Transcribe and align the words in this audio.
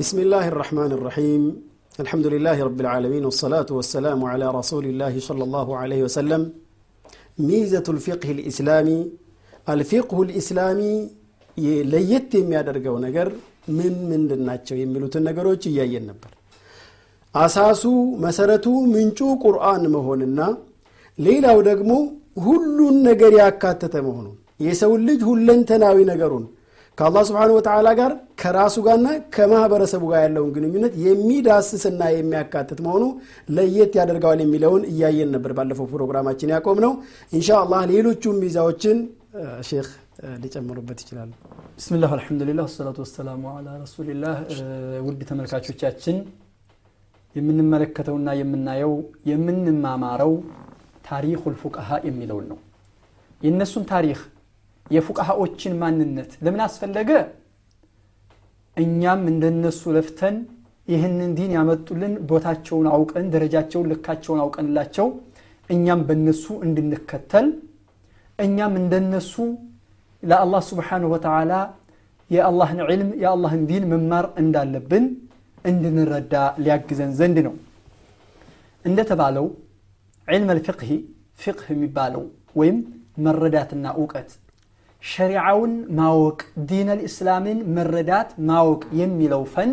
بسم 0.00 0.18
الله 0.24 0.44
الرحمن 0.52 0.90
الرحيم 0.98 1.42
الحمد 2.04 2.26
لله 2.34 2.56
رب 2.68 2.78
العالمين 2.84 3.22
والصلاة 3.28 3.70
والسلام 3.78 4.20
على 4.32 4.46
رسول 4.60 4.84
الله 4.90 5.14
صلى 5.28 5.42
الله 5.48 5.68
عليه 5.80 6.00
وسلم 6.06 6.42
ميزة 7.48 7.86
الفقه 7.94 8.28
الإسلامي 8.36 9.00
الفقه 9.74 10.16
الإسلامي 10.26 10.94
ለየት 11.92 12.30
የሚያደርገው 12.38 12.94
ነገር 13.06 13.28
ምን 13.76 13.94
ምንድን 14.10 14.40
ናቸው 14.48 14.76
የሚሉትን 14.80 15.22
ነገሮች 15.28 15.62
እያየን 15.70 16.04
ነበር 16.10 16.32
አሳሱ 17.34 17.82
መሰረቱ 18.24 18.66
ምንጩ 18.94 19.20
ቁርአን 19.44 19.84
መሆንና 19.94 20.40
ሌላው 21.18 21.58
ደግሞ 21.70 21.92
ሁሉን 22.46 22.96
ነገር 23.08 23.32
ያካተተ 23.42 23.94
መሆኑን 24.08 24.34
የሰውን 24.66 25.04
ልጅ 25.08 25.20
ሁለንተናዊ 25.30 25.98
ነገሩን 26.12 26.44
ከአላህ 26.99 27.23
ስብሓን 27.27 27.51
ወተዓላ 27.55 27.89
ጋር 27.99 28.11
ከራሱ 28.41 28.75
ጋርና 28.85 29.09
ከማህበረሰቡ 29.35 30.03
ጋር 30.11 30.21
ያለውን 30.25 30.49
ግንኙነት 30.55 30.93
የሚዳስስና 31.03 32.01
የሚያካትት 32.13 32.79
መሆኑ 32.85 33.03
ለየት 33.49 33.93
ያደርገዋል 33.99 34.39
የሚለውን 34.43 34.83
እያየን 34.89 35.29
ነበር 35.35 35.51
ባለፈው 35.59 35.87
ፕሮግራማችን 35.93 36.51
ያቆም 36.55 36.79
ነው 36.85 36.91
እንሻ 37.33 37.49
አላህ 37.61 37.83
ሌሎቹም 37.91 38.39
ሚዛዎችን 38.43 38.97
ሼክ 39.69 39.87
ሊጨምሩበት 40.43 40.99
ይችላሉ። 41.03 41.29
ብስምላህ 41.77 42.13
አልሐምዱሊላህ 42.15 42.65
ወሰላቱ 42.67 42.97
ወሰላሙ 43.05 43.43
አላ 43.53 43.77
ረሱሊላህ። 43.83 44.35
ውድ 45.05 45.21
ተመልካቾቻችን 45.29 46.17
የምንመለከተውና 47.35 48.29
የምናየው 48.39 48.93
የምንማማረው 49.31 50.33
ታሪኩል 51.09 51.55
ፉቀሃ 51.61 51.89
የሚለውን 52.07 52.45
ነው። 52.51 52.59
የእነሱን 53.41 53.85
ታሪክ 53.91 54.19
የፉቀሃዎችን 54.91 55.73
ማንነት 55.81 56.31
ለምን 56.45 56.61
አስፈለገ? 56.65 57.09
እኛም 58.77 59.21
እንደነሱ 59.31 59.81
ለፍተን 59.95 60.35
ይህንን 60.87 61.31
ዲን 61.37 61.51
ያመጡልን 61.57 62.13
ቦታቸውን 62.29 62.87
አውቀን 62.93 63.25
ደረጃቸውን 63.33 63.89
ልካቸውን 63.91 64.39
አውቀንላቸው 64.43 65.07
እኛም 65.69 65.99
በነሱ 66.07 66.45
እንድንከተል 66.65 67.47
እኛም 68.39 68.73
እንደነሱ 68.81 69.33
ለአላህ 70.23 70.61
ስብሓንሁ 70.69 71.09
ወተዓላ 71.13 71.51
የአላህን 72.29 72.79
ዕልም 72.87 73.09
የአላህን 73.21 73.61
ዲን 73.69 73.83
መማር 73.91 74.25
እንዳለብን 74.41 75.05
እንድንረዳ 75.65 76.33
ሊያግዘን 76.63 77.11
ዘንድ 77.19 77.37
ነው። 77.47 77.55
እንደተባለው 78.85 79.45
ዕልም 80.27 80.49
አልፍቅህ 80.53 80.89
ፍቅህ 81.41 81.67
የሚባለው 81.73 82.23
ወይም 82.55 82.77
መረዳትና 83.25 83.85
እውቀት 83.99 84.29
ሸሪዓውን 85.03 85.73
ማወቅ 85.99 86.39
ዲነል 86.69 87.01
ኢስላምን 87.07 87.59
መረዳት 87.75 88.29
ማወቅ 88.49 88.81
የሚለው 88.99 89.43
ፈን 89.53 89.71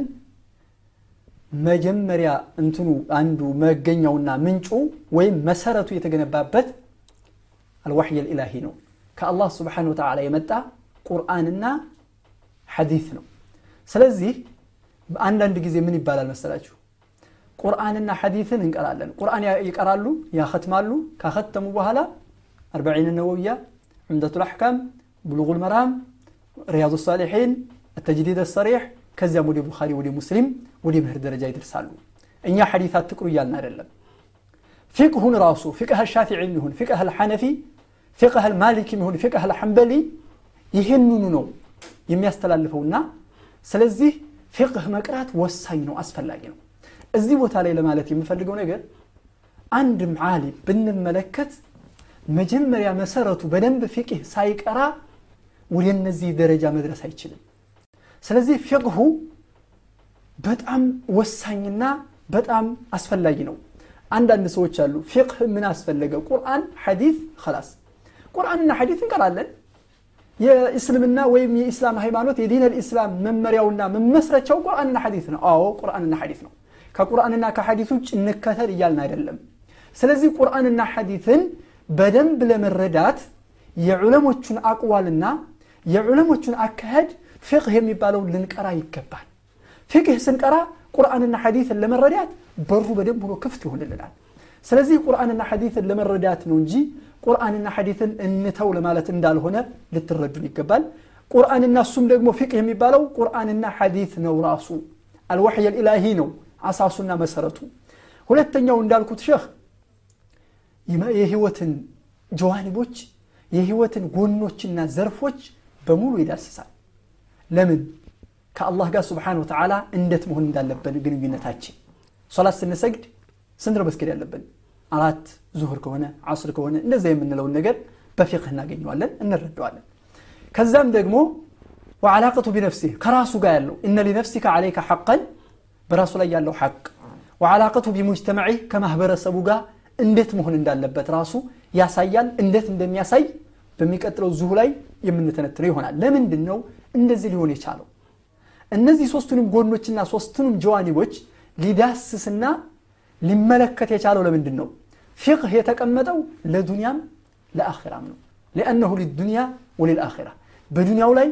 መጀመሪያ 1.52 2.30
እንትኑ 2.60 2.88
አንዱ 3.18 3.40
መገኛውና 3.62 4.30
ምንጩ 4.44 4.68
ወይም 5.18 5.36
መሰረቱ 5.48 5.88
የተገነባበት 5.96 6.68
አልዋሕይ 7.86 8.18
ልኢላሂ 8.18 8.52
ነው። 8.66 8.72
ከአላህ 9.16 9.48
ስብሓን 9.58 9.86
ወተዓላ 9.90 10.18
የመጣ 10.24 10.50
ቁርአንና 11.06 11.64
ሐዲት 12.68 13.06
ነው። 13.16 13.24
ስለዚህ 13.90 14.32
አንዳንድ 15.10 15.56
ጊዜ 15.66 15.76
ምን 15.86 15.96
ይባላል 15.98 16.26
መሰላችሁ? 16.32 16.72
ቁርአንና 17.58 18.10
ሐዲትን 18.20 18.60
እንቀራለን። 18.66 19.10
ቁርአን 19.20 19.44
ይቀራሉ 19.68 20.04
ያኸትማሉ። 20.38 20.90
ካኸተሙ 21.20 21.66
በኋላ 21.76 21.98
አርበዒን 22.74 23.08
ነወውያ 23.18 23.50
ዕምደቱ 24.10 24.34
ልአሕካም 24.42 24.76
بلوغ 25.25 25.49
المرام 25.55 25.89
رياض 26.75 26.93
الصالحين 26.99 27.49
التجديد 27.97 28.39
الصريح 28.47 28.81
ከዚያም 29.17 29.47
ወደ 29.51 29.59
ቡኻሪ 29.67 29.89
ወደ 29.99 30.07
ሙስሊም 30.17 30.45
ወደ 30.85 30.95
ምህር 31.03 31.17
ደረጃ 31.25 31.43
ይደርሳሉ 31.51 31.87
እኛ 32.43 32.57
ሐዲታት 32.71 33.03
ትቅሩ 33.09 33.25
እያልን 33.31 33.55
አይደለም 33.59 33.87
ፊቅሁን 34.95 35.33
ራሱ 35.43 35.63
ፊቅህ 35.79 35.99
ሻፊዒ 36.13 36.39
ይሁን 36.55 36.71
ፊቅህ 36.79 36.99
አልሐነፊ 37.03 37.43
ፊቅህ 38.19 38.43
አልማሊክ 38.49 38.89
ይሁን 38.95 39.15
ፊቅህ 39.23 39.43
አልሐንበሊ 39.47 39.91
ይህንኑ 40.73 41.23
ነው 41.35 41.43
የሚያስተላልፈውና 42.13 42.95
ስለዚህ 43.67 44.11
ፊቅህ 44.55 44.85
መቅራት 44.95 45.29
ወሳኝ 45.41 45.79
ነው 45.89 45.95
አስፈላጊ 46.01 46.41
ነው 46.51 46.57
እዚህ 47.17 47.35
ቦታ 47.43 47.55
ላይ 47.65 47.73
ለማለት 47.79 48.07
የምፈልገው 48.13 48.55
ነገር 48.61 48.79
አንድም 49.79 50.13
ዓሊም 50.29 50.55
ብንመለከት 50.67 51.51
መጀመሪያ 52.39 52.89
መሰረቱ 53.01 53.41
በደንብ 53.53 53.83
ፊቅህ 53.95 54.19
ሳይቀራ 54.33 54.79
ወደ 55.70 55.86
እነዚህ 55.94 56.30
ደረጃ 56.40 56.64
መድረስ 56.76 57.00
አይችልም። 57.06 57.40
ስለዚህ 58.24 58.56
ፊቅሁ 58.66 58.96
በጣም 60.38 60.82
ወሳኝና 61.18 61.82
በጣም 62.30 62.64
አስፈላጊ 62.92 63.38
ነው። 63.48 63.56
አንዳንድ 64.10 64.46
ሰዎች 64.54 64.74
አሉ 64.84 64.94
ፊቅህ 65.12 65.38
ምን 65.54 65.64
አስፈለገ? 65.70 66.12
ቁርአን 66.28 66.62
ሐዲት 66.84 67.18
ከላስ 67.42 67.68
ቁርአንና 68.34 68.70
ሐዲት 68.78 69.00
እንቀራለን። 69.04 69.48
የእስልምና 70.40 71.18
ወይም 71.32 71.52
የኢስላም 71.58 71.96
ሃይማኖት 72.04 72.36
የዲን 72.42 72.64
ልእስላም 72.66 73.12
መመሪያውና 73.26 73.82
መመስረቻው 73.94 74.58
ቁርአንና 74.66 74.96
ሐዲት 75.04 75.26
ነው። 75.34 75.40
አዎ 75.50 75.62
ቁርአንና 75.80 76.14
ሐዲት 76.22 76.40
ነው። 76.46 76.52
ከቁርአንና 76.94 77.44
ከሐዲት 77.56 77.90
ውጭ 77.94 78.08
እንከተል 78.18 78.70
እያልን 78.74 79.00
አይደለም። 79.04 79.38
ስለዚህ 79.96 80.28
ቁርአንና 80.38 80.80
ሐዲትን 80.92 81.40
በደንብ 81.88 82.40
ለመረዳት 82.50 83.18
የዑለሞቹን 83.76 84.58
አቅዋልና 84.70 85.24
የዑለሞቹን 85.86 86.54
አካሄድ 86.64 87.08
ፍቅህ 87.44 87.74
የሚባለውን 87.76 88.30
ልንቀራ 88.34 88.66
ይገባል። 88.78 89.26
ፍቅህ 89.90 90.16
ስንቀራ 90.24 90.54
ቁርአንና 90.96 91.36
ሐዲትን 91.42 91.78
ለመረዳት 91.82 92.30
በሩ 92.68 92.86
በደንብ 92.98 93.22
ሆኖ 93.24 93.34
ክፍት 93.44 93.60
ይሆንልናል። 93.66 94.12
ስለዚህ 94.66 94.96
ቁርአንና 95.06 95.42
ሐዲትን 95.50 95.84
ለመረዳት 95.90 96.40
ነው 96.50 96.56
እንጂ 96.62 96.72
ቁርአንና 97.26 97.66
ሐዲትን 97.76 98.10
እንተው 98.26 98.68
ለማለት 98.76 99.06
እንዳልሆነ 99.14 99.56
ልትረዱን 99.94 100.46
ይገባል። 100.48 100.82
ቁርአንና 101.30 101.76
እሱም 101.86 102.04
ደግሞ 102.12 102.28
ፊቅህ 102.38 102.58
የሚባለው 102.60 103.02
ቁርአንና 103.18 103.64
ሐዲት 103.78 104.12
ነው 104.26 104.34
ራሱ። 104.46 104.68
አልዋሕይ 105.30 105.66
ልኢላሂ 105.66 106.04
ነው 106.20 106.28
አሳሱና 106.62 107.12
መሰረቱ። 107.22 107.58
ሁለተኛው 108.30 108.78
እንዳልኩት 108.84 109.20
ሸህ 109.26 109.42
የህይወትን 111.14 111.70
ጀዋኒቦች 112.32 112.94
የህይወትን 113.52 114.04
ጎኖችና 114.14 114.78
ዘርፎች 114.96 115.40
በሙሉ 115.86 116.12
ይዳስሳል። 116.22 116.70
ለምን? 117.50 117.80
ከአላህ 118.56 118.86
ጋር 118.94 119.02
ስብሓን 119.08 119.38
ወተዓላ 119.42 119.72
እንዴት 119.98 120.24
መሆን 120.30 120.44
እንዳለብን 120.48 120.94
ግንኙነታችን። 121.04 121.74
ሶላት 122.32 122.56
ስንሰግድ 122.60 123.02
ስንት 123.60 123.76
ነው 123.80 123.86
መስገድ 123.88 124.08
ያለብን? 124.12 124.42
አራት 124.92 125.24
ዙሁር 125.60 125.78
ከሆነ 125.84 126.04
አስር 126.32 126.50
ከሆነ 126.56 126.74
እንደዛ 126.84 127.04
የምንለውን 127.12 127.52
ነገር 127.58 127.74
በፊቅህ 128.18 128.50
እናገኘዋለን 128.52 129.10
እንረዳዋለን። 129.22 129.84
ከዛም 130.54 130.88
ደግሞ 130.96 131.14
ወዓላቀቱ 132.02 132.46
ቢነፍሲህ 132.56 132.92
ከራሱ 133.02 133.32
ጋር 133.44 133.52
ያለው 133.58 133.74
እነ 133.86 133.96
ሊነፍሲከ 134.06 134.46
ዓለይከ 134.54 134.78
ሐቀን 134.88 135.20
በራሱ 135.88 136.12
ላይ 136.20 136.28
ያለው 136.34 136.54
ሐቅ። 136.60 136.82
ወዓላቀቱ 137.40 137.86
ቢሙጅተማዒህ 137.96 138.58
ከማህበረሰቡ 138.72 139.36
ጋር 139.48 139.60
እንዴት 139.98 140.30
መሆን 140.38 140.54
እንዳለበት 140.58 141.08
ራሱ 141.16 141.32
ያሳያል 141.74 142.28
እንዴት 142.42 142.66
እንደሚያሳይ 142.72 143.24
በሚቀጥለው 143.78 144.30
ዙሁ 144.38 144.50
ላይ 144.58 144.68
የምንተነትነው 145.08 145.68
ይሆናል። 145.70 145.94
ለምንድን 146.02 146.42
ነው 146.48 146.58
እንደዚህ 146.94 147.28
ሊሆን 147.34 147.50
የቻለው? 147.54 147.86
እነዚህ 148.72 149.06
ሶስቱንም 149.14 149.46
ጎኖችና 149.54 149.98
ሶስቱንም 150.12 150.54
ጀዋኒቦች 150.62 151.12
ሊዳስስና 151.58 152.44
ሊመለከት 153.22 153.90
የቻለው 153.94 154.22
ለምንድን 154.26 154.54
ነው 154.60 154.66
ፊቅህ 155.18 155.52
የተቀመጠው 155.56 156.18
ለዱንያም 156.52 156.98
ለአኺራም 157.52 158.04
ነው። 158.10 158.16
ሊአነሁ 158.54 158.90
ሊዱንያ 159.00 159.38
ወሊልአኺራ። 159.80 160.28
በዱንያው 160.70 161.10
ላይ 161.18 161.28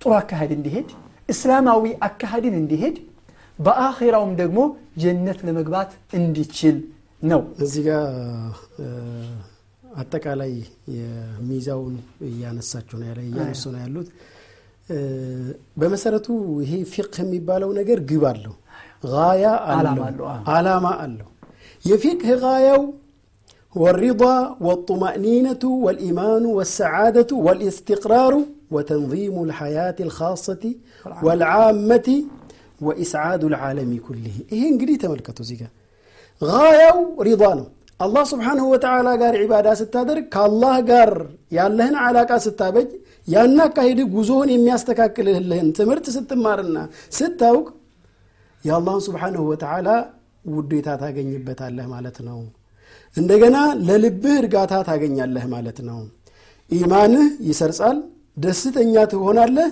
ጥሩ 0.00 0.10
አካሄድ 0.18 0.50
እንዲሄድ 0.56 0.88
እስላማዊ 1.28 1.84
አካሄድን 2.06 2.56
እንዲሄድ 2.60 2.96
በአኺራውም 3.58 4.32
ደግሞ 4.40 4.58
ጀነት 5.02 5.38
ለመግባት 5.46 5.90
እንዲችል 6.18 6.76
ነው። 7.22 7.42
እዚህ 7.64 7.82
ጋር 7.88 8.04
አጠቃላይ 9.96 10.52
ሚዛውን 11.48 11.94
እያነሳቸው 12.28 12.96
ነው 13.00 13.06
ያለ 13.10 13.20
እያነሱ 13.28 13.64
ነው 13.74 13.80
ያሉት። 13.84 14.08
በመሰረቱ 15.76 16.26
ይሄ 16.62 16.72
ፊቅህ 16.92 17.20
የሚባለው 17.24 17.70
ነገር 17.78 17.98
ግብ 18.10 18.24
አለው፣ 18.30 18.54
ጋያ 19.06 19.44
አለው፣ 19.72 20.04
አላማ 20.54 20.86
አለው። 21.04 21.28
የፊቅህ 21.84 22.30
ጋያው 22.44 22.82
ወሪዳ 23.74 24.22
ወጡማእኒነቱ 24.66 25.64
ወልኢማኑ 25.86 26.44
ወሰዓደቱ 26.58 27.30
ወልእስትቅራሩ 27.46 28.34
ወተንዚሙ 28.74 29.36
ልሐያት 29.50 29.98
ልኻሰቲ 30.08 30.62
ወልዓመቲ 31.26 32.08
ወኢስዓዱ 32.80 33.42
ልዓለሚ 33.52 33.92
ኩልህ። 34.06 34.36
ይሄ 34.52 34.62
እንግዲህ 34.72 34.96
ተመልከቱ 35.02 35.38
እዚህ 35.44 35.58
ጋያው 36.42 36.98
ሪዳ 37.26 37.42
ነው። 37.60 37.66
አላህ 38.00 38.24
ስብሓንሁ 38.30 38.64
ወተዓላ 38.72 39.08
ጋር 39.20 39.34
ዒባዳ 39.42 39.68
ስታደርግ 39.80 40.24
ከአላህ 40.34 40.74
ጋር 40.88 41.10
ያለህን 41.56 41.94
ዓላቃ 42.02 42.32
ስታበጅ 42.44 42.88
ያን 43.28 43.56
አካሄድ 43.64 44.00
ጉዞህን 44.14 44.50
የሚያስተካክልልህን 44.54 45.68
ትምህርት 45.78 46.06
ስትማርና 46.16 46.76
ስታውቅ 47.18 47.66
የአላህን 48.64 49.02
ስብሓንሁ 49.06 49.42
ወተዓላ 49.50 49.88
ውዴታ 50.50 50.88
ታገኝበታለህ 51.00 51.86
ማለት 51.94 52.18
ነው። 52.28 52.38
እንደገና 53.16 53.56
ለልብህ 53.86 54.36
እርጋታ 54.42 54.74
ታገኛለህ 54.88 55.44
ማለት 55.54 55.78
ነው። 55.88 55.98
ኢማንህ 56.70 57.26
ይሰርጻል 57.48 57.98
ደስተኛ 58.36 58.94
ትሆናለህ። 59.12 59.70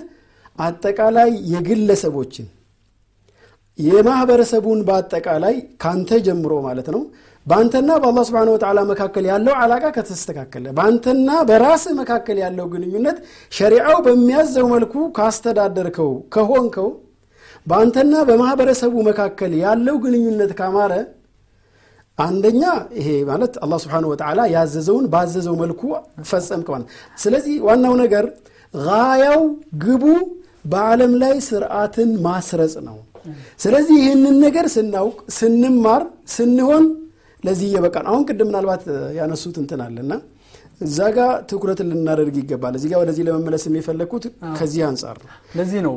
አጠቃላይ 0.59 1.31
የግለሰቦችን 1.53 2.45
የማህበረሰቡን 3.79 4.79
በአጠቃላይ 4.87 5.55
ካንተ 5.83 6.19
ጀምሮ 6.27 6.53
ማለት 6.67 6.87
ነው 6.95 7.01
በአንተና 7.45 7.89
በአላህ 8.01 8.23
ስብን 8.27 8.49
ወተዓላ 8.53 8.79
መካከል 8.91 9.25
ያለው 9.31 9.53
አላቃ 9.63 9.85
ከተስተካከለ 9.97 10.65
በአንተና 10.77 11.29
በራስህ 11.49 11.93
መካከል 11.99 12.37
ያለው 12.43 12.65
ግንኙነት 12.73 13.17
ሸሪዓው 13.51 13.97
በሚያዘው 14.05 14.65
መልኩ 14.71 14.93
ካስተዳደርከው 15.17 16.11
ከሆንከው 16.35 16.89
በአንተና 17.67 18.15
በማህበረሰቡ 18.29 18.95
መካከል 19.09 19.53
ያለው 19.61 19.95
ግንኙነት 20.03 20.51
ካማረ 20.59 20.93
አንደኛ 22.17 22.63
ይሄ 22.97 23.07
ማለት 23.29 23.53
አላህ 23.63 23.79
ስብሓን 23.83 24.05
ወተዓላ 24.11 24.41
ያዘዘውን 24.55 25.05
ባዘዘው 25.13 25.55
መልኩ 25.63 25.81
ፈጸምክ 26.29 26.67
ማለት 26.73 26.89
ስለዚህ 27.17 27.55
ዋናው 27.67 27.95
ነገር 28.03 28.25
ጋያው 28.73 29.41
ግቡ 29.83 30.03
በዓለም 30.65 31.11
ላይ 31.21 31.35
ስርዓትን 31.47 32.11
ማስረጽ 32.23 32.75
ነው። 32.87 32.97
ስለዚህ 33.59 33.97
ይህንን 34.01 34.35
ነገር 34.45 34.65
ስናውቅ 34.73 35.17
ስንማር 35.37 36.03
ስንሆን 36.33 36.85
ለዚህ 37.45 37.67
እየበቃን 37.69 38.05
አሁን 38.11 38.23
ቅድም 38.29 38.47
ምናልባት 38.49 38.83
ያነሱት 39.17 39.55
እንትን 39.61 39.81
አለና 39.85 40.11
እዛ 40.81 40.99
ጋ 41.15 41.19
ትኩረት 41.49 41.79
ልናደርግ 41.89 42.35
ይገባል። 42.39 42.73
እዚህ 42.77 42.89
ጋር 42.91 42.99
ወደዚህ 43.03 43.23
ለመመለስ 43.27 43.63
የሚፈለግኩት 43.69 44.23
ከዚህ 44.57 44.81
አንጻር 44.87 45.17
ነው። 45.23 45.29
ለዚህ 45.57 45.79
ነው 45.85 45.95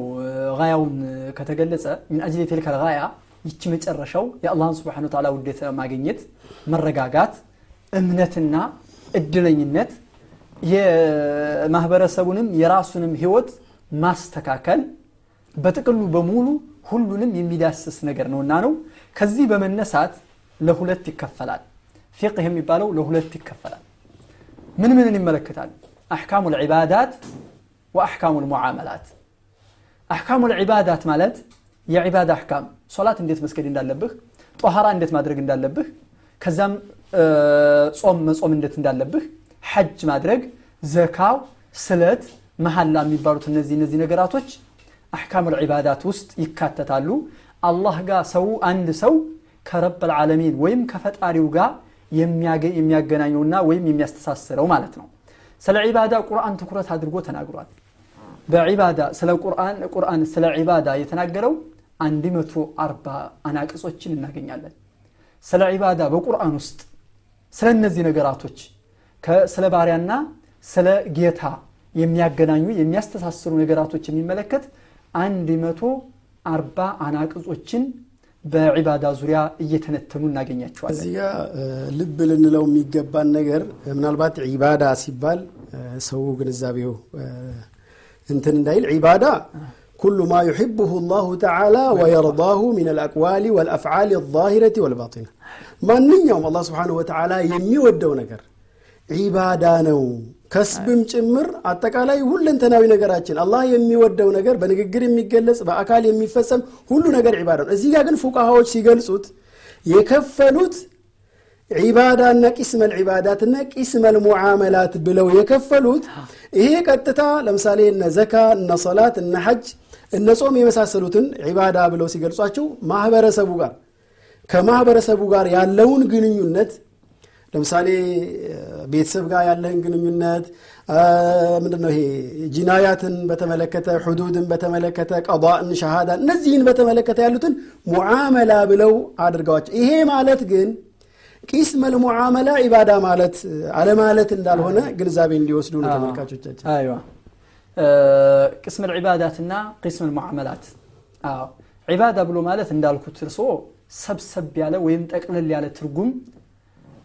ጋያውን 0.59 0.93
ከተገለጸ 1.39 1.85
ምን 2.11 2.21
አጅል 2.27 2.43
የቴልከ 2.45 2.69
ጋያ 2.77 3.01
ይቺ 3.45 3.63
መጨረሻው 3.75 4.25
የአላህን 4.45 4.77
ስብሓን 4.79 5.07
ወተዓላ 5.09 5.29
ውዴታ 5.35 5.71
ማግኘት 5.81 6.21
መረጋጋት 6.73 7.35
እምነትና 7.93 8.55
እድለኝነት 9.15 9.91
የማህበረሰቡንም 10.73 12.49
የራሱንም 12.61 13.13
ህይወት 13.21 13.51
ማስተካከል 13.97 14.81
በጥቅሉ 15.55 16.01
በሙሉ 16.15 16.47
ሁሉንም 16.91 17.31
የሚዳስስ 17.39 17.97
ነገር 18.09 18.27
ነውና 18.33 18.53
ነው። 18.65 18.73
ከዚህ 19.17 19.47
በመነሳት 19.51 20.13
ለሁለት 20.60 21.06
ይከፈላል 21.12 21.62
ፊቅህ 22.18 22.46
የሚባለው 22.48 22.88
ለሁለት 22.98 23.32
ይከፈላል 23.40 23.84
ምን 24.82 24.92
ምንን 24.98 25.16
ይመለከታል 25.20 25.72
አሕካሙ 26.12 26.46
ልዕባዳት 26.54 27.14
ወአሕካሙ 27.96 28.36
ልሙዓመላት 28.44 29.06
አሕካሙ 30.10 30.42
ልዕባዳት 30.52 31.04
ማለት 31.12 31.36
የዒባዳ 31.88 32.32
አሕካም 32.38 32.66
ሶላት 32.96 33.18
እንዴት 33.24 33.40
መስገድ 33.46 33.66
እንዳለብህ 33.70 34.12
ጦሃራ 34.60 34.88
እንዴት 34.96 35.12
ማድረግ 35.18 35.38
እንዳለብህ 35.44 35.88
ከዛም 36.42 36.74
ጾም 38.00 38.18
መጾም 38.28 38.52
እንዴት 38.58 38.76
እንዳለብህ 38.80 39.24
ሐጅ 39.64 40.00
ማድረግ 40.12 40.42
ዘካው 40.84 41.36
ስለት 41.84 42.24
መሐላ 42.66 42.96
የሚባሉት 43.06 43.46
እነዚህ 43.52 43.76
እነዚህ 43.78 43.98
ነገራቶች 44.04 44.48
አሕካም 45.14 45.46
ልዕባዳት 45.54 46.02
ውስጥ 46.10 46.30
ይካተታሉ 46.44 47.08
አላህ 47.70 47.96
ጋር 48.10 48.24
ሰው 48.34 48.46
አንድ 48.70 48.88
ሰው 49.04 49.14
ከረብ 49.69 50.03
ልዓለሚን 50.11 50.55
ወይም 50.63 50.81
ከፈጣሪው 50.93 51.47
ጋር 51.57 51.71
የሚያገናኘውና 52.79 53.55
ወይም 53.69 53.85
የሚያስተሳስረው 53.91 54.67
ማለት 54.73 54.95
ነው። 55.01 55.07
ስለ 55.63 55.77
ዒባዳ 55.89 56.15
ቁርአን 56.29 56.55
ትኩረት 56.61 56.89
አድርጎ 56.95 57.17
ተናግሯል። 57.27 57.69
በዒባዳ 58.49 59.01
ስለ 59.19 59.31
ቁርአን 59.45 59.79
ቁርአን 59.95 60.21
ስለ 60.33 60.45
ዒባዳ 60.59 60.89
የተናገረው 61.01 61.55
140 62.01 63.15
አናቅጾችን 63.49 64.13
እናገኛለን። 64.17 64.75
ስለ 65.47 65.63
ዒባዳ 65.75 66.01
በቁርአን 66.13 66.53
ውስጥ 66.61 66.79
ስለ 67.55 67.69
እነዚህ 67.77 68.03
ነገራቶች 68.09 68.59
ስለ 69.53 69.65
ባሪያና 69.75 70.13
ስለ 70.65 70.89
ጌታ 71.17 71.43
የሚያገናኙ 71.95 72.67
የሚያስተሳስሩ 72.81 73.53
ነገራቶች 73.63 74.05
የሚመለከት 74.11 74.65
140 75.15 76.87
አናቅጾችን 77.07 77.83
በዒባዳ 78.45 79.05
ዙሪያ 79.21 79.39
እየተነተኑ 79.65 80.23
እናገኛቸዋለን። 80.31 80.95
እዚህ 80.97 81.13
ጋ 81.17 81.23
ልብ 81.99 82.19
ልንለው 82.31 82.65
የሚገባን 82.69 83.29
ነገር 83.39 83.63
ምናልባት 83.91 84.37
ዒባዳ 84.47 84.85
ሲባል 85.03 85.41
ሰው 86.09 86.23
ግንዛቤው 86.39 86.93
እንትን 88.29 88.55
እንዳይል 88.61 88.85
ዒባዳ 88.93 89.25
ኩሉ 90.01 90.19
ማ 90.31 90.41
ዩሕብሁ 90.49 90.91
ላሁ 91.11 91.29
ተዓላ 91.43 91.77
ወየርዳሁ 92.01 92.61
ምን 92.77 92.89
አልአቅዋል 92.93 93.45
ወልአፍዓል 93.57 94.11
አዛሂረቲ 94.19 94.77
ወልባጢና 94.85 95.27
ማንኛውም 95.89 96.45
አላህ 96.51 96.63
ስብሓንሁ 96.69 96.95
ወተዓላ 97.01 97.33
የሚወደው 97.53 98.13
ነገር 98.21 98.41
ዒባዳ 99.09 99.65
ነው 99.89 100.01
ከስብም 100.51 101.01
ጭምር 101.11 101.47
አጠቃላይ 101.71 102.19
ሁለንተናዊ 102.29 102.85
ነገራችን 102.93 103.41
አላህ 103.43 103.63
የሚወደው 103.73 104.29
ነገር 104.37 104.55
በንግግር 104.61 105.03
የሚገለጽ 105.07 105.59
በአካል 105.69 106.05
የሚፈጸም 106.09 106.61
ሁሉ 106.91 107.05
ነገር 107.17 107.35
ዒባዳ 107.41 107.59
ነው። 107.63 107.75
እዚህ 107.77 107.91
ጋር 107.95 108.05
ግን 108.09 108.17
ፉቃሃዎች 108.23 108.69
ሲገልጹት 108.75 109.27
የከፈሉት 109.87 110.77
ዒባዳና 111.71 112.45
ቂስመል 112.57 112.93
ዒባዳትና 112.99 113.55
ቂስመል 113.73 114.17
ሙዓመላት 114.27 114.95
ብለው 115.07 115.27
የከፈሉት 115.39 116.05
ይሄ 116.59 116.73
ቀጥታ 116.89 117.21
ለምሳሌ 117.47 117.81
እነ 117.93 118.05
ዘካ 118.17 118.35
እነ 118.57 118.79
ሰላት 118.85 119.17
እነ 119.23 119.35
ሐጅ 119.47 119.67
እነ 120.13 120.29
ጾም 120.41 120.55
የመሳሰሉትን 120.61 121.27
ዒባዳ 121.47 121.79
ብለው 121.93 122.09
ሲገልጿቸው 122.13 122.67
ማህበረሰቡ 122.91 123.51
ጋር 123.61 123.73
ከማህበረሰቡ 124.51 125.23
ጋር 125.33 125.47
ያለውን 125.57 126.03
ግንኙነት 126.13 126.71
ለምሳሌ 127.53 127.89
ቤተሰብ 128.93 129.25
ጋር 129.31 129.43
ያለህን 129.49 129.79
ግንኙነት 129.85 130.45
ምንድነው 131.65 131.91
ይሄ? 131.93 132.01
ጂናያትን 132.55 133.15
በተመለከተ 133.31 133.89
ሕዱድን 134.05 134.45
በተመለከተ 134.51 135.13
ቀضእን 135.27 135.71
ሸሃዳ 135.81 136.11
እነዚህን 136.21 136.63
በተመለከተ 136.69 137.19
ያሉትን 137.27 137.55
ሙዓመላ 137.87 138.53
ብለው 138.71 138.93
አድርገዋቸው። 139.25 139.75
ይሄ 139.81 139.91
ማለት 140.13 140.43
ግን 140.53 140.69
ቂስመል 141.49 141.95
ሙዓመላ 142.05 142.49
ኢባዳ 142.65 142.91
ማለት 143.07 143.37
አለማለት 143.79 144.31
እንዳልሆነ 144.37 144.79
ግንዛቤ 144.99 145.31
እንዲወስዱ 145.41 145.75
ነው 145.83 145.91
ተመልካቾቻችን። 145.95 146.67
አይዋ። 146.73 146.95
ቅስም 148.65 148.85
ልዕባዳትና 148.91 149.53
ቅስም 149.83 150.07
ልሙዓመላት። 150.09 150.65
ዒባዳ 151.89 152.19
ብሎ 152.29 152.39
ማለት 152.49 152.69
እንዳልኩት 152.75 153.19
እርሶ 153.25 153.39
ሰብሰብ 153.99 154.49
ያለ 154.63 154.75
ወይም 154.87 155.03
ጠቅለል 155.13 155.47
ያለ 155.55 155.67
ትርጉም 155.77 156.11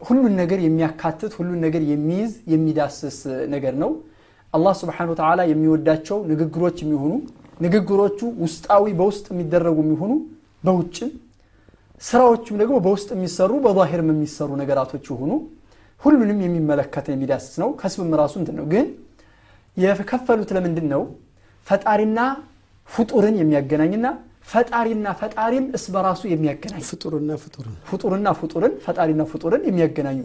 ሁሉን 0.03 0.33
ነገር 0.41 0.59
የሚያካትት 0.63 1.33
ሁሉን 1.39 1.59
ነገር 1.65 1.81
የሚይዝ 1.91 2.31
የሚዳስስ 2.53 3.17
ነገር 3.53 3.73
ነው። 3.83 3.91
አላህ 4.53 4.73
ስብሓን 4.81 5.09
ወተዓላ 5.11 5.41
የሚወዳቸው 5.49 6.17
ንግግሮች 6.31 6.77
የሚሆኑ 6.83 7.13
ንግግሮቹ 7.61 8.19
ውስጣዊ 8.43 8.85
በውስጥ 8.99 9.25
የሚደረጉ 9.33 9.77
የሚሆኑ 9.85 10.11
በውጭም 10.63 11.11
ስራዎቹም 12.01 12.55
ደግሞ 12.61 12.75
በውስጥ 12.85 13.09
የሚሰሩ 13.15 13.51
በዛሂርም 13.65 14.09
የሚሰሩ 14.13 14.49
ነገራቶች 14.61 15.05
የሆኑ 15.11 15.31
ሁሉንም 16.03 16.39
የሚመለከት 16.45 17.05
የሚዳስስ 17.11 17.53
ነው። 17.61 17.69
ከስብም 17.79 18.13
ራሱ 18.21 18.33
እንትን 18.41 18.55
ነው። 18.59 18.65
ግን 18.73 18.85
የከፈሉት 19.77 20.49
ለምንድን 20.55 20.87
ነው? 20.93 21.03
ፈጣሪና 21.67 22.19
ፍጡርን 22.89 23.35
የሚያገናኝና 23.41 24.07
ፈጣሪና 24.47 25.07
ፈጣሪን 25.19 25.65
እስ 25.77 25.85
በራሱ 25.93 26.21
የሚያገናኝ 26.31 26.81
ፍጡርና 26.89 27.31
ፍጡርን። 27.43 27.75
ፍጡርና 27.89 28.27
ፍጡርን 28.39 28.73
ፈጣሪና 28.85 29.21
ፍጡርን 29.31 29.61
የሚያገናኙ። 29.69 30.19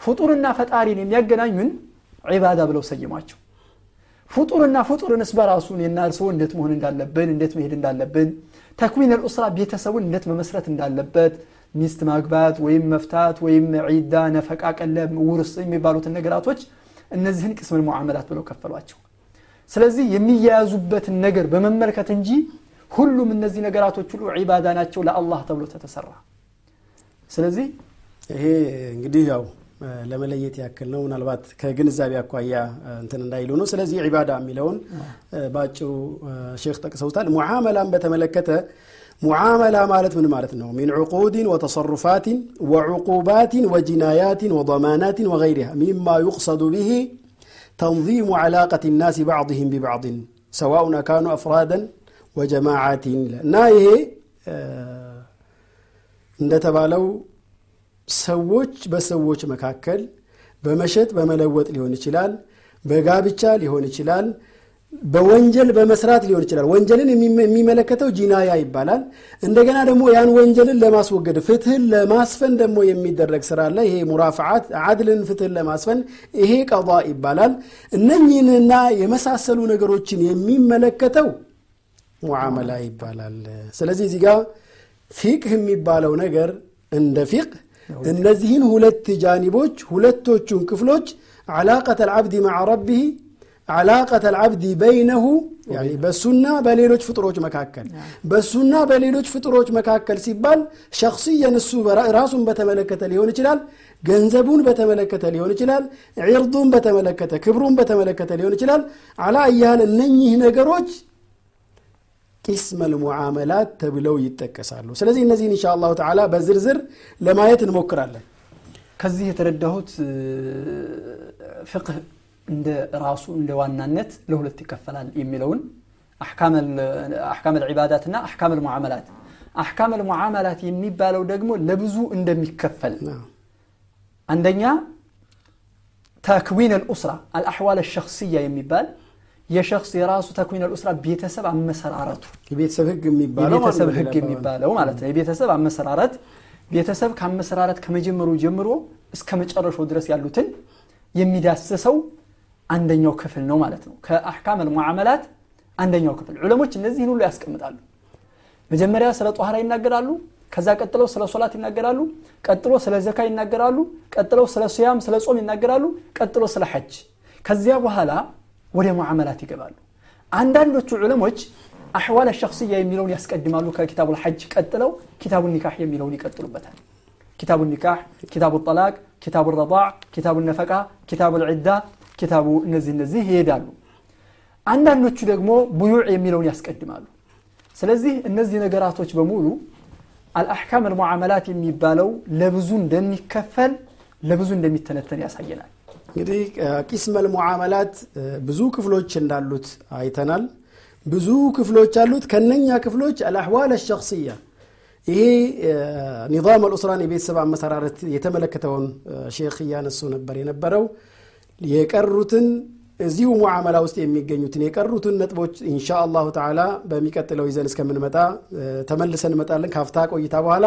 ፍጡርና 0.00 0.46
ፈጣሪን 0.58 0.98
የሚያገናኙን 1.02 1.70
ዒባዳ 2.24 2.60
ብለው 2.70 2.82
ሰይሟቸው። 2.90 3.38
ፍጡርና 4.30 4.78
ፍጡርን 4.88 5.22
እስ 5.24 5.32
በራሱ 5.38 5.68
እኔና 5.76 5.98
እርስዎ 6.08 6.26
እንዴት 6.34 6.52
መሆን 6.56 6.72
እንዳለብን 6.76 7.28
እንዴት 7.34 7.52
መሄድ 7.58 7.72
እንዳለብን 7.78 8.28
ተክዊን 8.78 9.10
ልኡስራ 9.14 9.44
ቤተሰቡን 9.56 10.04
እንዴት 10.06 10.24
መመስረት 10.30 10.66
እንዳለበት 10.72 11.32
ሚስት 11.74 12.00
ማግባት 12.08 12.56
ወይም 12.64 12.84
መፍታት 12.92 13.36
ወይም 13.46 13.64
ዒዳ 13.88 14.14
ነፈቃ 14.36 14.62
ቀለብ 14.78 15.10
ውርስ 15.28 15.52
የሚባሉትን 15.62 16.14
ነገራቶች 16.18 16.60
እነዚህን 17.10 17.52
ቅስም 17.58 17.82
ሙዓመላት 17.88 18.26
ብለው 18.30 18.44
ከፈሏቸው። 18.48 18.98
ስለዚህ 19.70 20.04
የሚያያዙበትን 20.14 21.16
ነገር 21.26 21.46
በመመልከት 21.52 22.08
እንጂ 22.16 22.28
ሁሉም 22.90 23.28
እነዚህ 23.34 23.60
ነገራቶች 23.66 24.08
ሁሉ 24.14 24.22
ዒባዳ 24.36 24.66
ናቸው 24.78 25.00
ለአላህ 25.08 25.40
ተብሎ 25.48 25.64
ተተሰራ። 25.72 26.08
ስለዚህ 27.30 27.66
ይሄ 28.30 28.44
እንግዲህ 28.94 29.22
ያው 29.30 29.42
ለመለየት 30.10 30.56
ያክል 30.60 30.88
ነው። 30.94 31.00
ምናልባት 31.04 31.44
ከግንዛቤ 31.60 32.12
አኳያ 32.20 32.54
እንትን 32.96 33.20
እንዳይሉ 33.24 33.50
ነው። 33.60 33.66
ስለዚህ 33.72 33.98
ዒባዳ 34.06 34.30
የሚለውን 34.40 34.76
በአጭሩ 35.54 35.88
ሼክ 36.62 36.78
ጠቅሰውታል። 36.84 37.28
ሙዓመላን 37.36 37.88
በተመለከተ 37.94 38.50
ሙዓመላ 39.22 39.76
ማለት 39.92 40.12
ምን 40.18 40.26
ማለት 40.34 40.52
ነው? 40.60 40.68
ሚን 40.76 40.90
ዕቁድን 40.98 41.46
ወተሰሩፋትን 41.52 42.38
ወዕቁባትን 42.70 43.64
ወጂናያትን 43.72 44.52
ወضማናትን 44.58 45.26
ወገይሪሃ 45.32 45.68
ሚማ 45.80 46.06
ዩቅሰዱ 46.26 46.62
ብሂ 46.74 46.90
ተንظሙ 47.78 48.28
ዓላቀት 48.40 48.84
ናስ 49.00 49.18
ባዕضህም 49.28 49.68
ቢባዕضን 49.72 50.16
ሰዋኡን 50.58 50.94
አካኑ 51.00 51.26
አፍራደን 51.34 51.82
ወጀማዓቲን 52.36 53.22
እና 53.44 53.54
ይሄ 53.74 53.86
እንደተባለው 56.38 57.04
ሰዎች 58.08 58.76
በሰዎች 58.92 59.40
መካከል 59.52 60.00
በመሸጥ 60.62 61.10
በመለወጥ 61.16 61.68
ሊሆን 61.74 61.92
ይችላል 61.98 62.32
በጋብቻ 62.84 63.42
ሊሆን 63.62 63.84
ይችላል 63.88 64.26
በወንጀል 65.12 65.68
በመስራት 65.76 66.22
ሊሆን 66.28 66.44
ይችላል። 66.44 66.66
ወንጀልን 66.70 67.10
የሚመለከተው 67.42 68.08
ጂናያ 68.16 68.50
ይባላል። 68.60 69.02
እንደገና 69.42 69.78
ደግሞ 69.88 70.02
ያን 70.14 70.30
ወንጀልን 70.36 70.78
ለማስወገድ 70.82 71.36
ፍትህን 71.48 71.82
ለማስፈን 71.92 72.54
ደግሞ 72.62 72.78
የሚደረግ 72.88 73.42
ስራ 73.48 73.60
አለ። 73.68 73.78
ይሄ 73.88 74.00
ሙራፍዓት 74.10 74.64
አድልን 74.84 75.20
ፍትህን 75.28 75.52
ለማስፈን 75.58 76.00
ይሄ 76.40 76.52
ቀض 76.70 76.90
ይባላል። 77.10 77.54
እነኝህንና 77.92 78.72
የመሳሰሉ 79.02 79.60
ነገሮችን 79.72 80.26
የሚመለከተው 80.28 81.28
ሙዓመላ 82.22 82.70
ይባላል። 82.84 83.36
ስለዚህ 83.78 84.04
እዚህ 84.08 84.20
ጋር 84.26 84.38
ፊቅህ 85.10 85.52
የሚባለው 85.56 86.12
ነገር 86.22 86.50
እንደ 86.92 87.18
ፊቅህ 87.30 87.60
እነዚህን 88.10 88.64
ሁለት 88.72 89.06
ጃኒቦች 89.22 89.76
ሁለቶቹን 89.90 90.62
ክፍሎች 90.70 91.06
ዓላቀት 91.48 92.00
አልዓብድ 92.04 92.34
ማዓ 92.44 92.58
ረቢህ 92.70 93.04
ዓላቀት 93.68 94.24
አልዓብድ 94.30 94.62
በይነሁ 94.80 95.24
በሱና 96.02 96.46
በሌሎች 96.66 97.02
ፍጥሮች 97.08 97.36
መካከል 97.44 97.86
በሱና 98.30 98.74
በሌሎች 98.90 99.26
ፍጥሮች 99.34 99.68
መካከል 99.76 100.18
ሲባል 100.24 100.60
ሸክስየን 101.00 101.56
እሱ 101.60 101.70
ራሱን 102.16 102.42
በተመለከተ 102.48 103.02
ሊሆን 103.12 103.30
ይችላል 103.32 103.58
ገንዘቡን 104.02 104.60
በተመለከተ 104.66 105.24
ሊሆን 105.34 105.52
ይችላል 105.54 105.84
ዒርዱን 106.28 106.68
በተመለከተ 106.74 107.32
ክብሩን 107.44 107.76
በተመለከተ 107.80 108.38
ሊሆን 108.40 108.56
ይችላል። 108.56 108.82
አላ 109.18 109.36
እያህል 109.52 109.82
እነኚህ 109.88 110.32
ነገሮች 110.44 110.90
ቂስመል 112.50 112.92
ሙዓመላት 113.02 113.70
ተብለው 113.80 114.16
ይጠቀሳሉ። 114.24 114.88
ስለዚህ 115.00 115.22
እነዚህን 115.26 115.52
እንሻ 115.54 115.64
አላሁ 115.74 115.90
ተዓላ 116.00 116.20
በዝርዝር 116.32 116.78
ለማየት 117.20 117.60
እንሞክራለን። 117.66 118.24
ከዚህ 119.00 119.26
የተረዳሁት 119.30 119.90
ፍቅህ 121.70 121.98
እንደ 122.48 122.68
ራሱ 123.04 123.24
እንደ 123.38 123.50
ዋናነት 123.60 124.10
ለሁለት 124.30 124.58
ይከፈላል 124.62 125.08
የሚለውን 125.20 125.60
አሕካም 126.20 127.54
ልዕባዳት 127.62 128.04
እና 128.08 128.16
አሕካም 128.26 128.52
ልሙዓመላት 128.58 129.06
አሕካም 129.62 129.92
ልሙዓመላት 130.00 130.60
የሚባለው 130.68 131.22
ደግሞ 131.32 131.50
ለብዙ 131.68 131.96
እንደሚከፈል። 132.16 132.96
አንደኛ 134.28 134.62
ተክዊን 136.24 136.72
ልኡስራ 136.82 137.10
አልአሕዋል 137.36 137.78
ሸክስያ 137.92 138.34
የሚባል 138.44 138.86
የሸክስ 139.50 139.90
የራሱ 139.98 140.28
ተክዊን 140.36 140.62
ልኡስራ 140.64 140.90
ቤተሰብ 141.04 141.44
አመሰራረቱ። 141.50 142.24
የቤተሰብ 142.50 142.86
ህግ 142.90 143.04
የሚባለው 143.10 143.58
የቤተሰብ 143.58 143.88
ህግ 143.96 144.14
የሚባለው 144.20 144.70
ማለት 144.78 144.96
ነው። 145.00 145.08
የቤተሰብ 145.10 145.50
አመሰራረት 145.56 146.14
ቤተሰብ 146.70 147.10
ከአመሰራረት 147.18 147.78
ከመጀመሩ 147.84 148.28
ጀምሮ 148.42 148.68
እስከ 149.12 149.38
መጨረሻው 149.40 149.84
ድረስ 149.90 150.06
ያሉትን 150.12 150.48
የሚዳስሰው 151.14 151.96
አንደኛው 152.70 153.14
ክፍል 153.20 153.44
ነው 153.50 153.56
ማለት 153.62 153.84
ነው። 153.88 153.94
ከአሕካም 154.06 154.58
ልሙዓመላት 154.66 155.22
አንደኛው 155.78 156.14
ክፍል። 156.18 156.36
ዑለሞች 156.44 156.72
እነዚህን 156.78 157.10
ሁሉ 157.12 157.20
ያስቀምጣሉ። 157.26 157.76
መጀመሪያ 158.70 159.08
ስለ 159.18 159.28
ጧህራ 159.38 159.56
ይናገራሉ 159.62 160.08
ከዛ 160.52 160.68
ቀጥለው 160.80 161.06
ስለ 161.12 161.24
ሶላት 161.32 161.52
ይናገራሉ 161.56 161.98
ቀጥሎ 162.44 162.72
ስለ 162.84 162.94
ዘካ 163.06 163.18
ይናገራሉ 163.28 163.76
ቀጥለው 164.14 164.46
ስለ 164.54 164.64
ስያም 164.74 164.98
ስለ 165.06 165.16
ጾም 165.24 165.36
ይናገራሉ 165.40 165.84
ቀጥሎ 166.18 166.44
ስለ 166.54 166.64
ሐጅ። 166.72 166.92
ከዚያ 167.44 167.74
በኋላ 167.84 168.10
ودى 168.76 168.92
معاملات 169.00 169.42
يقبالو 169.42 169.76
عندان 170.38 170.68
دوتو 170.72 170.96
علموش 171.02 171.40
أحوال 171.98 172.28
الشخصية 172.34 172.76
يميلون 172.82 173.10
يسقدمالو 173.14 173.70
كتاب 173.90 174.08
الحج 174.10 174.40
كتلو 174.52 174.88
كتاب 175.22 175.42
النكاح 175.48 175.74
يميلون 175.80 176.12
يكتلو 176.14 176.48
بتان 176.54 176.76
كتاب 177.40 177.58
النكاح 177.66 177.98
كتاب 178.34 178.52
الطلاق 178.60 178.94
كتاب 179.24 179.44
الرضاع 179.48 179.86
كتاب 180.14 180.34
النفقة 180.42 180.78
كتاب 181.10 181.32
العدة 181.38 181.76
كتاب 182.20 182.44
نزي 182.72 182.92
نزي 183.00 183.20
هي 183.30 183.42
دالو 183.48 183.72
عندان 184.72 184.98
دوتو 185.02 185.22
دقمو 185.30 185.56
بيوع 185.80 186.04
يميلون 186.14 186.44
يسقدمالو 186.50 187.08
سلزي 187.80 188.14
النزي 188.28 188.56
نقراتوش 188.64 189.10
بمولو 189.18 189.52
الأحكام 190.40 190.82
المعاملات 190.90 191.44
يميبالو 191.52 192.08
لبزون 192.40 192.82
دن 192.92 193.16
كفل 193.32 193.72
لبزون 194.28 194.60
دن 194.62 194.74
يتنتن 194.76 195.20
يسعينال 195.26 195.70
እንግዲህ 196.12 196.40
ቂስመል 196.90 197.26
ሙዓመላት 197.34 197.94
ብዙ 198.48 198.60
ክፍሎች 198.76 199.10
እንዳሉት 199.20 199.66
አይተናል። 199.98 200.44
ብዙ 201.06 201.28
ክፍሎች 201.56 201.94
አሉት። 202.02 202.24
ከነኛ 202.32 202.68
ክፍሎች 202.84 203.18
አልአሕዋል 203.28 203.70
አሸክስያ 203.76 204.30
ይሄ 205.06 205.20
ኒዛም 206.32 206.64
አልኡስራን 206.66 207.02
የቤተሰብ 207.04 207.36
አመሰራረት 207.42 207.98
የተመለከተውን 208.14 208.84
ሼክ 209.36 209.56
እያነሱ 209.64 210.00
ነበር 210.14 210.34
የነበረው። 210.40 210.84
የቀሩትን 211.60 212.46
እዚሁ 213.00 213.28
ሙዓመላ 213.40 213.76
ውስጥ 213.84 213.96
የሚገኙትን 214.00 214.62
የቀሩትን 214.66 215.14
ነጥቦች 215.20 215.54
ኢንሻ 215.70 215.88
አላሁ 216.02 216.26
ተዓላ 216.36 216.60
በሚቀጥለው 216.90 217.46
ይዘን 217.50 217.68
እስከምንመጣ 217.70 218.16
ተመልሰን 218.90 219.32
እንመጣለን። 219.32 219.72
ካፍታ 219.76 220.06
ቆይታ 220.12 220.36
በኋላ 220.46 220.66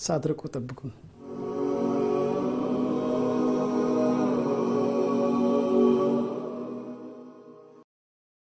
ሳትርቁ 0.00 0.42
ጠብቁን 0.54 0.92